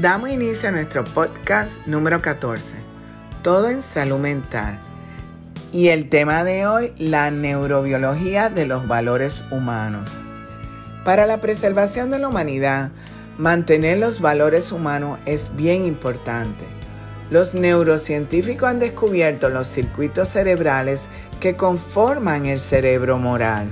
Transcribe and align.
Damos 0.00 0.30
inicio 0.30 0.70
a 0.70 0.72
nuestro 0.72 1.04
podcast 1.04 1.86
número 1.86 2.22
14, 2.22 2.76
Todo 3.42 3.68
en 3.68 3.82
Salud 3.82 4.18
Mental. 4.18 4.80
Y 5.74 5.88
el 5.88 6.08
tema 6.08 6.42
de 6.42 6.66
hoy, 6.66 6.94
la 6.96 7.30
neurobiología 7.30 8.48
de 8.48 8.64
los 8.64 8.88
valores 8.88 9.44
humanos. 9.50 10.10
Para 11.04 11.26
la 11.26 11.42
preservación 11.42 12.10
de 12.10 12.18
la 12.18 12.28
humanidad, 12.28 12.92
mantener 13.36 13.98
los 13.98 14.22
valores 14.22 14.72
humanos 14.72 15.18
es 15.26 15.54
bien 15.54 15.84
importante. 15.84 16.64
Los 17.30 17.52
neurocientíficos 17.52 18.70
han 18.70 18.78
descubierto 18.78 19.50
los 19.50 19.66
circuitos 19.66 20.30
cerebrales 20.30 21.10
que 21.40 21.56
conforman 21.56 22.46
el 22.46 22.58
cerebro 22.58 23.18
moral. 23.18 23.68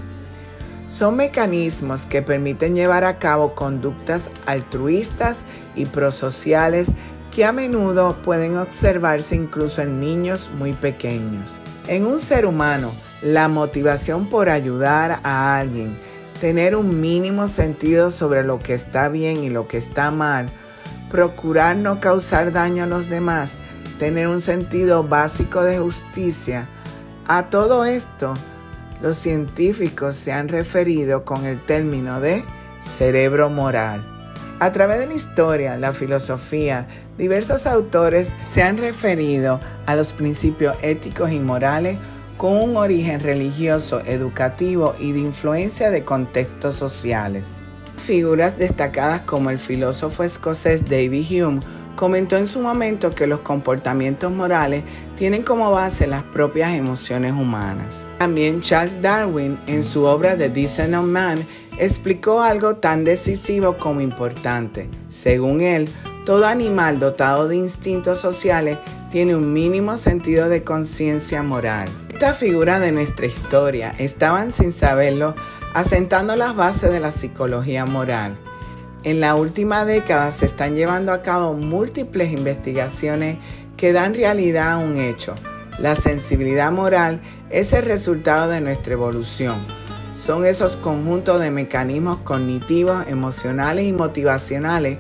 Son 0.89 1.17
mecanismos 1.17 2.07
que 2.07 2.23
permiten 2.23 2.75
llevar 2.75 3.05
a 3.05 3.19
cabo 3.19 3.55
conductas 3.55 4.31
altruistas 4.47 5.45
y 5.77 5.85
prosociales 5.85 6.89
que 7.31 7.45
a 7.45 7.53
menudo 7.53 8.17
pueden 8.23 8.57
observarse 8.57 9.37
incluso 9.37 9.83
en 9.83 10.01
niños 10.01 10.51
muy 10.59 10.73
pequeños. 10.73 11.61
En 11.87 12.07
un 12.07 12.19
ser 12.19 12.47
humano, 12.47 12.93
la 13.21 13.49
motivación 13.49 14.31
por 14.31 14.49
ayudar 14.49 15.21
a 15.25 15.59
alguien, 15.59 15.95
tener 16.41 16.75
un 16.75 17.01
mínimo 17.01 17.49
sentido 17.49 18.11
sobre 18.11 18.43
lo 18.43 18.59
que 18.59 18.73
está 18.73 19.09
bien 19.09 19.45
y 19.45 19.51
lo 19.51 19.69
que 19.69 19.77
está 19.77 20.11
mal, 20.11 20.49
procurar 21.11 21.77
no 21.77 22.01
causar 22.01 22.51
daño 22.51 22.85
a 22.85 22.87
los 22.87 23.11
demás, 23.11 23.57
tener 23.99 24.27
un 24.27 24.41
sentido 24.41 25.05
básico 25.05 25.63
de 25.65 25.79
justicia, 25.79 26.67
a 27.27 27.51
todo 27.51 27.85
esto 27.85 28.33
los 29.03 29.17
científicos 29.17 30.17
se 30.17 30.33
han 30.33 30.49
referido 30.49 31.25
con 31.25 31.45
el 31.45 31.65
término 31.65 32.21
de 32.21 32.45
cerebro 32.81 33.51
moral. 33.51 34.03
A 34.61 34.73
través 34.73 34.99
de 34.99 35.07
la 35.07 35.15
historia, 35.15 35.79
la 35.79 35.93
filosofía, 35.93 36.87
diversos 37.17 37.67
autores 37.67 38.35
se 38.45 38.63
han 38.63 38.77
referido 38.77 39.61
a 39.87 39.95
los 39.95 40.13
principios 40.13 40.77
éticos 40.83 41.31
y 41.31 41.39
morales 41.39 41.97
con 42.37 42.57
un 42.57 42.77
origen 42.77 43.21
religioso, 43.21 44.01
educativo 44.05 44.95
y 44.99 45.13
de 45.13 45.21
influencia 45.21 45.91
de 45.91 46.05
contextos 46.05 46.75
sociales. 46.75 47.47
Figuras 47.97 48.59
destacadas 48.59 49.23
como 49.23 49.51
el 49.51 49.59
filósofo 49.59 50.25
escocés 50.25 50.85
David 50.85 51.27
Hume 51.31 51.61
comentó 51.99 52.37
en 52.37 52.47
su 52.47 52.61
momento 52.61 53.11
que 53.11 53.27
los 53.27 53.41
comportamientos 53.41 54.31
morales 54.31 54.85
tienen 55.17 55.43
como 55.43 55.73
base 55.73 56.07
las 56.07 56.23
propias 56.23 56.73
emociones 56.75 57.33
humanas. 57.33 58.07
También 58.19 58.61
Charles 58.61 59.03
Darwin, 59.03 59.59
en 59.67 59.83
su 59.83 60.05
obra 60.05 60.37
The 60.37 60.49
Descent 60.49 60.95
of 60.95 61.07
Man, 61.07 61.45
explicó 61.77 62.41
algo 62.41 62.77
tan 62.77 63.03
decisivo 63.03 63.79
como 63.79 64.01
importante. 64.01 64.89
Según 65.09 65.61
él, 65.61 65.91
todo 66.25 66.47
animal 66.47 67.01
dotado 67.01 67.49
de 67.49 67.57
instintos 67.57 68.21
sociales 68.21 68.79
tiene 69.11 69.35
un 69.35 69.53
mínimo 69.53 69.97
sentido 69.97 70.49
de 70.49 70.63
conciencia 70.63 71.43
moral. 71.43 71.89
Estas 72.13 72.39
figuras 72.39 72.81
de 72.81 72.93
nuestra 72.93 73.27
historia 73.27 73.93
estaban 73.99 74.53
sin 74.53 74.73
saberlo 74.73 75.35
asentando 75.75 76.37
las 76.37 76.55
bases 76.55 76.93
de 76.93 77.01
la 77.01 77.11
psicología 77.11 77.87
moral 77.87 78.39
en 79.05 79.21
la 79.21 79.35
última 79.35 79.85
década 79.85 80.31
se 80.31 80.47
están 80.47 80.75
llevando 80.75 81.13
a 81.13 81.23
cabo 81.23 81.55
múltiples 81.55 82.33
investigaciones 82.33 83.39
que 83.77 83.93
dan 83.93 84.15
realidad 84.15 84.73
a 84.73 84.79
un 84.79 84.99
hecho. 84.99 85.35
La 85.79 85.95
sensibilidad 85.95 86.73
moral 86.73 87.21
es 87.51 87.73
el 87.73 87.85
resultado 87.85 88.49
de 88.49 88.61
nuestra 88.61 88.95
evolución. 88.95 89.57
Son 90.15 90.45
esos 90.45 90.77
conjuntos 90.77 91.41
de 91.41 91.53
mecanismos 91.53 92.19
cognitivos, 92.19 93.07
emocionales 93.07 93.87
y 93.87 93.93
motivacionales 93.93 94.99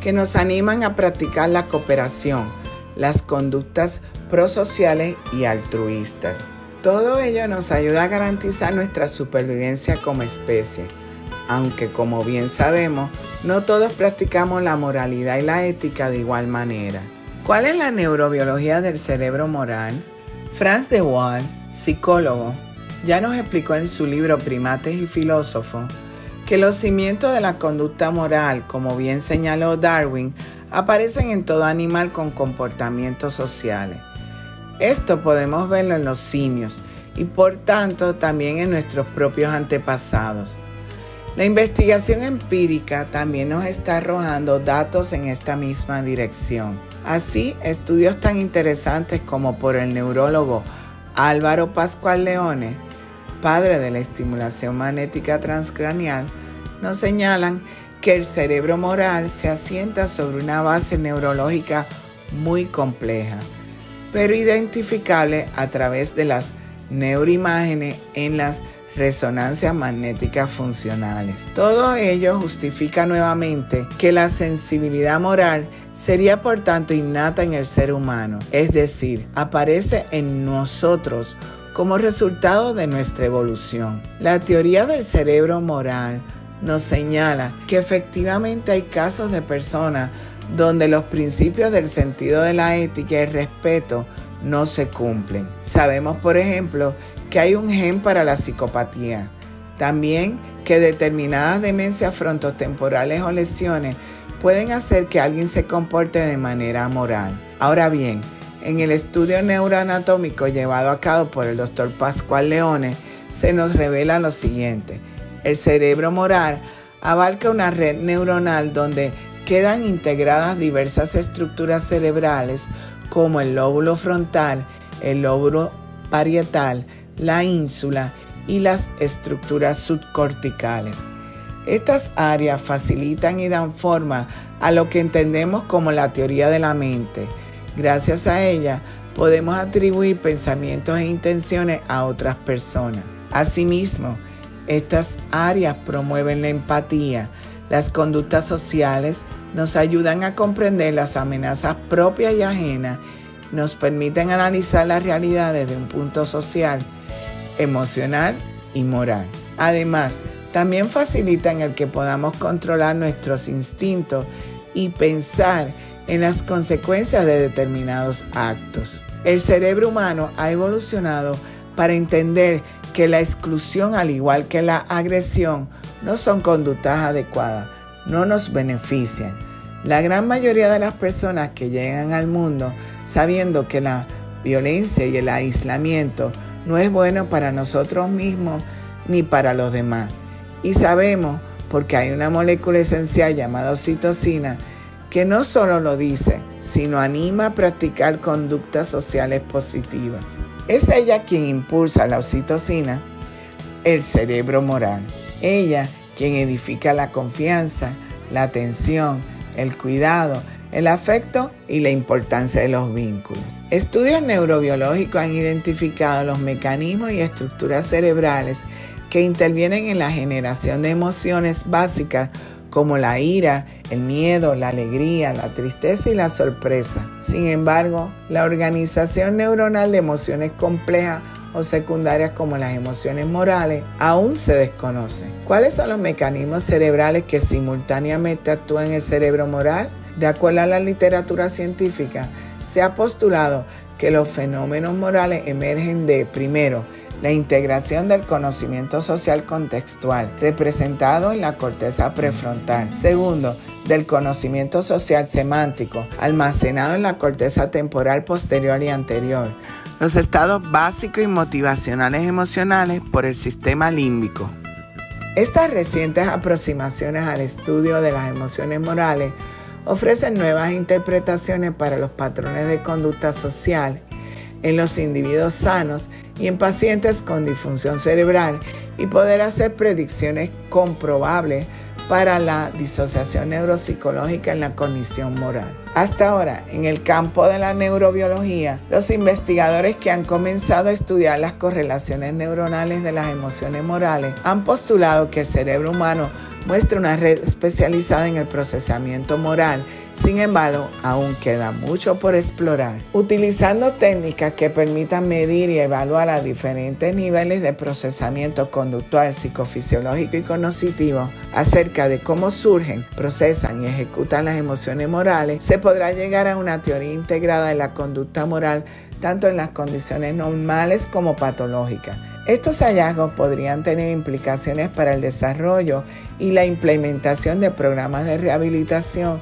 que 0.00 0.12
nos 0.12 0.36
animan 0.36 0.84
a 0.84 0.94
practicar 0.94 1.50
la 1.50 1.66
cooperación, 1.66 2.48
las 2.94 3.22
conductas 3.22 4.02
prosociales 4.30 5.16
y 5.32 5.44
altruistas. 5.44 6.44
Todo 6.84 7.18
ello 7.18 7.48
nos 7.48 7.72
ayuda 7.72 8.04
a 8.04 8.08
garantizar 8.08 8.72
nuestra 8.72 9.08
supervivencia 9.08 9.96
como 9.96 10.22
especie 10.22 10.84
aunque 11.50 11.88
como 11.88 12.22
bien 12.22 12.48
sabemos, 12.48 13.10
no 13.42 13.62
todos 13.62 13.92
practicamos 13.94 14.62
la 14.62 14.76
moralidad 14.76 15.38
y 15.38 15.42
la 15.42 15.64
ética 15.64 16.10
de 16.10 16.18
igual 16.18 16.46
manera. 16.46 17.00
¿Cuál 17.46 17.66
es 17.66 17.76
la 17.76 17.90
neurobiología 17.90 18.80
del 18.80 18.98
cerebro 18.98 19.48
moral? 19.48 19.94
Franz 20.52 20.90
de 20.90 21.00
Waal, 21.00 21.42
psicólogo, 21.70 22.54
ya 23.06 23.20
nos 23.20 23.36
explicó 23.36 23.74
en 23.74 23.88
su 23.88 24.04
libro 24.06 24.36
Primates 24.38 24.94
y 24.94 25.06
Filósofos 25.06 25.84
que 26.46 26.58
los 26.58 26.74
cimientos 26.74 27.32
de 27.32 27.40
la 27.40 27.58
conducta 27.58 28.10
moral, 28.10 28.66
como 28.66 28.96
bien 28.96 29.20
señaló 29.20 29.76
Darwin, 29.76 30.34
aparecen 30.70 31.30
en 31.30 31.44
todo 31.44 31.64
animal 31.64 32.12
con 32.12 32.30
comportamientos 32.30 33.34
sociales. 33.34 33.98
Esto 34.80 35.22
podemos 35.22 35.68
verlo 35.68 35.94
en 35.94 36.04
los 36.04 36.18
simios 36.18 36.80
y 37.16 37.24
por 37.24 37.56
tanto 37.56 38.16
también 38.16 38.58
en 38.58 38.70
nuestros 38.70 39.06
propios 39.08 39.52
antepasados. 39.52 40.56
La 41.36 41.44
investigación 41.44 42.22
empírica 42.22 43.06
también 43.12 43.50
nos 43.50 43.64
está 43.64 43.98
arrojando 43.98 44.58
datos 44.58 45.12
en 45.12 45.26
esta 45.26 45.54
misma 45.54 46.02
dirección. 46.02 46.80
Así, 47.06 47.54
estudios 47.62 48.18
tan 48.18 48.40
interesantes 48.40 49.20
como 49.20 49.56
por 49.56 49.76
el 49.76 49.94
neurólogo 49.94 50.64
Álvaro 51.14 51.72
Pascual 51.72 52.24
Leone, 52.24 52.74
padre 53.40 53.78
de 53.78 53.92
la 53.92 54.00
estimulación 54.00 54.76
magnética 54.76 55.38
transcranial, 55.38 56.26
nos 56.82 56.96
señalan 56.96 57.62
que 58.00 58.16
el 58.16 58.24
cerebro 58.24 58.76
moral 58.76 59.30
se 59.30 59.48
asienta 59.48 60.08
sobre 60.08 60.42
una 60.42 60.62
base 60.62 60.98
neurológica 60.98 61.86
muy 62.32 62.64
compleja, 62.64 63.38
pero 64.12 64.34
identificable 64.34 65.46
a 65.54 65.68
través 65.68 66.16
de 66.16 66.24
las 66.24 66.50
neuroimágenes 66.90 67.98
en 68.14 68.36
las 68.36 68.62
resonancias 68.96 69.74
magnéticas 69.74 70.50
funcionales. 70.50 71.48
Todo 71.54 71.94
ello 71.94 72.40
justifica 72.40 73.06
nuevamente 73.06 73.86
que 73.98 74.12
la 74.12 74.28
sensibilidad 74.28 75.20
moral 75.20 75.66
sería 75.92 76.40
por 76.40 76.60
tanto 76.60 76.94
innata 76.94 77.42
en 77.42 77.54
el 77.54 77.64
ser 77.64 77.92
humano, 77.92 78.38
es 78.52 78.72
decir, 78.72 79.26
aparece 79.34 80.06
en 80.10 80.44
nosotros 80.44 81.36
como 81.72 81.98
resultado 81.98 82.74
de 82.74 82.86
nuestra 82.86 83.26
evolución. 83.26 84.02
La 84.18 84.40
teoría 84.40 84.86
del 84.86 85.02
cerebro 85.02 85.60
moral 85.60 86.20
nos 86.62 86.82
señala 86.82 87.52
que 87.66 87.78
efectivamente 87.78 88.72
hay 88.72 88.82
casos 88.82 89.30
de 89.30 89.40
personas 89.40 90.10
donde 90.56 90.88
los 90.88 91.04
principios 91.04 91.70
del 91.70 91.88
sentido 91.88 92.42
de 92.42 92.54
la 92.54 92.76
ética 92.76 93.14
y 93.14 93.18
el 93.18 93.32
respeto 93.32 94.04
no 94.42 94.66
se 94.66 94.88
cumplen. 94.88 95.48
Sabemos, 95.60 96.16
por 96.18 96.36
ejemplo, 96.36 96.94
que 97.30 97.40
hay 97.40 97.54
un 97.54 97.70
gen 97.70 98.00
para 98.00 98.24
la 98.24 98.36
psicopatía. 98.36 99.30
También 99.78 100.38
que 100.64 100.80
determinadas 100.80 101.62
demencias 101.62 102.14
frontotemporales 102.14 103.22
o 103.22 103.32
lesiones 103.32 103.96
pueden 104.40 104.72
hacer 104.72 105.06
que 105.06 105.20
alguien 105.20 105.48
se 105.48 105.64
comporte 105.64 106.18
de 106.18 106.36
manera 106.36 106.84
amoral. 106.84 107.32
Ahora 107.58 107.88
bien, 107.88 108.20
en 108.62 108.80
el 108.80 108.90
estudio 108.90 109.42
neuroanatómico 109.42 110.48
llevado 110.48 110.90
a 110.90 111.00
cabo 111.00 111.30
por 111.30 111.46
el 111.46 111.56
doctor 111.56 111.90
Pascual 111.92 112.50
Leone, 112.50 112.94
se 113.30 113.52
nos 113.52 113.74
revela 113.74 114.18
lo 114.18 114.30
siguiente. 114.30 115.00
El 115.44 115.56
cerebro 115.56 116.10
moral 116.10 116.60
abarca 117.00 117.50
una 117.50 117.70
red 117.70 117.96
neuronal 117.96 118.72
donde 118.72 119.12
quedan 119.46 119.84
integradas 119.84 120.58
diversas 120.58 121.14
estructuras 121.14 121.84
cerebrales 121.84 122.64
como 123.08 123.40
el 123.40 123.54
lóbulo 123.54 123.96
frontal, 123.96 124.66
el 125.02 125.22
lóbulo 125.22 125.70
parietal, 126.10 126.86
la 127.20 127.44
ínsula 127.44 128.12
y 128.46 128.60
las 128.60 128.90
estructuras 128.98 129.78
subcorticales. 129.78 130.98
Estas 131.66 132.10
áreas 132.16 132.60
facilitan 132.60 133.38
y 133.38 133.48
dan 133.48 133.72
forma 133.72 134.28
a 134.60 134.72
lo 134.72 134.88
que 134.88 135.00
entendemos 135.00 135.64
como 135.64 135.92
la 135.92 136.12
teoría 136.12 136.48
de 136.48 136.58
la 136.58 136.74
mente. 136.74 137.28
Gracias 137.76 138.26
a 138.26 138.42
ella 138.42 138.80
podemos 139.14 139.56
atribuir 139.56 140.20
pensamientos 140.20 140.98
e 140.98 141.04
intenciones 141.04 141.80
a 141.88 142.04
otras 142.04 142.36
personas. 142.36 143.04
Asimismo, 143.30 144.16
estas 144.66 145.16
áreas 145.30 145.76
promueven 145.84 146.42
la 146.42 146.48
empatía, 146.48 147.28
las 147.68 147.90
conductas 147.90 148.46
sociales, 148.46 149.22
nos 149.54 149.76
ayudan 149.76 150.24
a 150.24 150.34
comprender 150.34 150.94
las 150.94 151.16
amenazas 151.16 151.76
propias 151.88 152.34
y 152.34 152.42
ajenas, 152.42 152.98
nos 153.52 153.76
permiten 153.76 154.30
analizar 154.30 154.86
la 154.86 155.00
realidad 155.00 155.52
desde 155.52 155.76
un 155.76 155.86
punto 155.86 156.24
social 156.24 156.80
emocional 157.58 158.36
y 158.74 158.84
moral. 158.84 159.26
Además, 159.58 160.22
también 160.52 160.86
facilitan 160.86 161.60
el 161.60 161.74
que 161.74 161.86
podamos 161.86 162.36
controlar 162.36 162.96
nuestros 162.96 163.48
instintos 163.48 164.24
y 164.74 164.88
pensar 164.88 165.70
en 166.06 166.22
las 166.22 166.42
consecuencias 166.42 167.24
de 167.24 167.38
determinados 167.38 168.24
actos. 168.34 169.00
El 169.24 169.38
cerebro 169.38 169.88
humano 169.88 170.30
ha 170.36 170.50
evolucionado 170.50 171.32
para 171.76 171.92
entender 171.92 172.62
que 172.94 173.06
la 173.06 173.20
exclusión, 173.20 173.94
al 173.94 174.10
igual 174.10 174.46
que 174.46 174.62
la 174.62 174.78
agresión, 174.78 175.68
no 176.02 176.16
son 176.16 176.40
conductas 176.40 176.98
adecuadas, 176.98 177.68
no 178.06 178.24
nos 178.24 178.52
benefician. 178.52 179.38
La 179.84 180.02
gran 180.02 180.26
mayoría 180.26 180.70
de 180.70 180.78
las 180.78 180.94
personas 180.94 181.50
que 181.50 181.70
llegan 181.70 182.12
al 182.12 182.26
mundo 182.26 182.72
sabiendo 183.06 183.66
que 183.68 183.80
la 183.80 184.06
violencia 184.42 185.06
y 185.06 185.16
el 185.16 185.28
aislamiento 185.28 186.32
no 186.66 186.78
es 186.78 186.90
bueno 186.90 187.26
para 187.26 187.52
nosotros 187.52 188.08
mismos 188.08 188.62
ni 189.08 189.22
para 189.22 189.54
los 189.54 189.72
demás. 189.72 190.10
Y 190.62 190.74
sabemos, 190.74 191.40
porque 191.70 191.96
hay 191.96 192.10
una 192.10 192.30
molécula 192.30 192.78
esencial 192.78 193.34
llamada 193.34 193.70
oxitocina, 193.70 194.56
que 195.08 195.24
no 195.24 195.42
solo 195.42 195.80
lo 195.80 195.96
dice, 195.96 196.40
sino 196.60 197.00
anima 197.00 197.46
a 197.46 197.54
practicar 197.54 198.20
conductas 198.20 198.86
sociales 198.86 199.40
positivas. 199.40 200.24
Es 200.68 200.88
ella 200.88 201.24
quien 201.24 201.46
impulsa 201.46 202.06
la 202.06 202.18
oxitocina, 202.18 203.00
el 203.82 204.02
cerebro 204.02 204.62
moral. 204.62 205.00
Ella 205.42 205.88
quien 206.16 206.36
edifica 206.36 206.92
la 206.92 207.10
confianza, 207.10 207.90
la 208.30 208.42
atención, 208.42 209.20
el 209.56 209.76
cuidado, 209.76 210.40
el 210.72 210.86
afecto 210.86 211.50
y 211.68 211.80
la 211.80 211.90
importancia 211.90 212.60
de 212.62 212.68
los 212.68 212.92
vínculos. 212.94 213.42
Estudios 213.70 214.22
neurobiológicos 214.22 215.20
han 215.20 215.32
identificado 215.32 216.24
los 216.24 216.38
mecanismos 216.38 217.12
y 217.12 217.20
estructuras 217.20 217.86
cerebrales 217.86 218.58
que 219.10 219.20
intervienen 219.20 219.86
en 219.86 219.98
la 219.98 220.10
generación 220.10 220.82
de 220.82 220.90
emociones 220.90 221.68
básicas 221.68 222.30
como 222.70 222.98
la 222.98 223.18
ira, 223.18 223.66
el 223.90 224.00
miedo, 224.00 224.54
la 224.54 224.68
alegría, 224.68 225.34
la 225.34 225.52
tristeza 225.54 226.08
y 226.08 226.14
la 226.14 226.28
sorpresa. 226.28 227.04
Sin 227.20 227.48
embargo, 227.48 228.12
la 228.28 228.44
organización 228.44 229.36
neuronal 229.36 229.90
de 229.90 229.98
emociones 229.98 230.52
complejas 230.52 231.20
o 231.52 231.64
secundarias 231.64 232.30
como 232.30 232.56
las 232.56 232.76
emociones 232.76 233.26
morales 233.26 233.82
aún 233.98 234.36
se 234.36 234.54
desconoce. 234.54 235.26
¿Cuáles 235.46 235.74
son 235.74 235.88
los 235.88 235.98
mecanismos 235.98 236.62
cerebrales 236.62 237.24
que 237.24 237.40
simultáneamente 237.40 238.52
actúan 238.52 238.86
en 238.86 238.94
el 238.94 239.02
cerebro 239.02 239.48
moral? 239.48 239.90
De 240.16 240.26
acuerdo 240.26 240.60
a 240.60 240.66
la 240.66 240.80
literatura 240.80 241.48
científica, 241.48 242.28
se 242.70 242.82
ha 242.82 242.94
postulado 242.94 243.64
que 243.98 244.10
los 244.10 244.28
fenómenos 244.28 244.94
morales 244.94 245.42
emergen 245.46 246.06
de, 246.06 246.24
primero, 246.24 246.84
la 247.22 247.30
integración 247.30 248.08
del 248.08 248.22
conocimiento 248.22 249.02
social 249.02 249.44
contextual, 249.44 250.30
representado 250.40 251.32
en 251.32 251.42
la 251.42 251.56
corteza 251.56 252.14
prefrontal. 252.14 252.96
Segundo, 252.96 253.56
del 253.86 254.06
conocimiento 254.06 254.82
social 254.82 255.26
semántico, 255.26 256.06
almacenado 256.18 256.94
en 256.94 257.02
la 257.02 257.18
corteza 257.18 257.70
temporal 257.70 258.24
posterior 258.24 258.82
y 258.82 258.88
anterior. 258.88 259.48
Los 260.00 260.16
estados 260.16 260.62
básicos 260.70 261.22
y 261.22 261.26
motivacionales 261.26 262.26
emocionales 262.26 263.02
por 263.12 263.26
el 263.26 263.34
sistema 263.34 263.90
límbico. 263.90 264.48
Estas 265.36 265.70
recientes 265.70 266.26
aproximaciones 266.26 267.24
al 267.24 267.40
estudio 267.40 268.00
de 268.00 268.12
las 268.12 268.30
emociones 268.30 268.80
morales 268.80 269.32
ofrecen 269.84 270.34
nuevas 270.34 270.72
interpretaciones 270.72 271.72
para 271.72 271.96
los 271.96 272.10
patrones 272.10 272.66
de 272.66 272.82
conducta 272.82 273.32
social 273.32 274.00
en 274.62 274.76
los 274.76 274.98
individuos 274.98 275.54
sanos 275.54 276.10
y 276.38 276.46
en 276.46 276.58
pacientes 276.58 277.22
con 277.22 277.44
disfunción 277.44 278.00
cerebral 278.00 278.60
y 278.98 279.06
poder 279.06 279.40
hacer 279.42 279.74
predicciones 279.74 280.50
comprobables 280.68 281.66
para 282.08 282.40
la 282.40 282.72
disociación 282.76 283.50
neuropsicológica 283.50 284.50
en 284.50 284.58
la 284.58 284.74
cognición 284.74 285.34
moral. 285.36 285.68
Hasta 285.94 286.30
ahora, 286.30 286.64
en 286.72 286.84
el 286.84 287.04
campo 287.04 287.46
de 287.46 287.60
la 287.60 287.72
neurobiología, 287.72 288.80
los 288.90 289.10
investigadores 289.10 289.94
que 289.94 290.10
han 290.10 290.24
comenzado 290.24 290.88
a 290.88 290.92
estudiar 290.92 291.38
las 291.38 291.52
correlaciones 291.52 292.34
neuronales 292.34 293.04
de 293.04 293.12
las 293.12 293.30
emociones 293.30 293.84
morales 293.84 294.34
han 294.42 294.64
postulado 294.64 295.30
que 295.30 295.40
el 295.40 295.46
cerebro 295.46 295.92
humano 295.92 296.28
muestra 296.70 297.00
una 297.00 297.16
red 297.16 297.42
especializada 297.42 298.28
en 298.28 298.36
el 298.36 298.46
procesamiento 298.46 299.36
moral 299.36 299.82
sin 300.22 300.36
embargo, 300.38 300.88
aún 301.02 301.34
queda 301.36 301.72
mucho 301.72 302.18
por 302.18 302.34
explorar. 302.34 302.98
Utilizando 303.14 303.92
técnicas 303.92 304.52
que 304.52 304.68
permitan 304.68 305.26
medir 305.26 305.70
y 305.70 305.78
evaluar 305.78 306.28
a 306.28 306.42
diferentes 306.42 307.16
niveles 307.16 307.62
de 307.62 307.72
procesamiento 307.72 308.70
conductual, 308.70 309.32
psicofisiológico 309.32 310.36
y 310.36 310.42
cognitivo 310.42 311.30
acerca 311.54 312.08
de 312.10 312.20
cómo 312.20 312.50
surgen, 312.50 313.06
procesan 313.16 313.82
y 313.82 313.86
ejecutan 313.86 314.44
las 314.44 314.58
emociones 314.58 315.08
morales, 315.08 315.64
se 315.64 315.78
podrá 315.78 316.12
llegar 316.12 316.48
a 316.48 316.58
una 316.58 316.82
teoría 316.82 317.14
integrada 317.14 317.68
de 317.68 317.76
la 317.76 317.94
conducta 317.94 318.44
moral 318.44 318.84
tanto 319.20 319.48
en 319.48 319.56
las 319.56 319.70
condiciones 319.70 320.34
normales 320.34 321.08
como 321.10 321.34
patológicas. 321.34 322.18
Estos 322.46 322.80
hallazgos 322.80 323.32
podrían 323.32 323.82
tener 323.82 324.10
implicaciones 324.10 324.88
para 324.90 325.14
el 325.14 325.20
desarrollo 325.20 326.04
y 326.40 326.50
la 326.50 326.64
implementación 326.64 327.60
de 327.60 327.70
programas 327.70 328.24
de 328.24 328.38
rehabilitación 328.38 329.40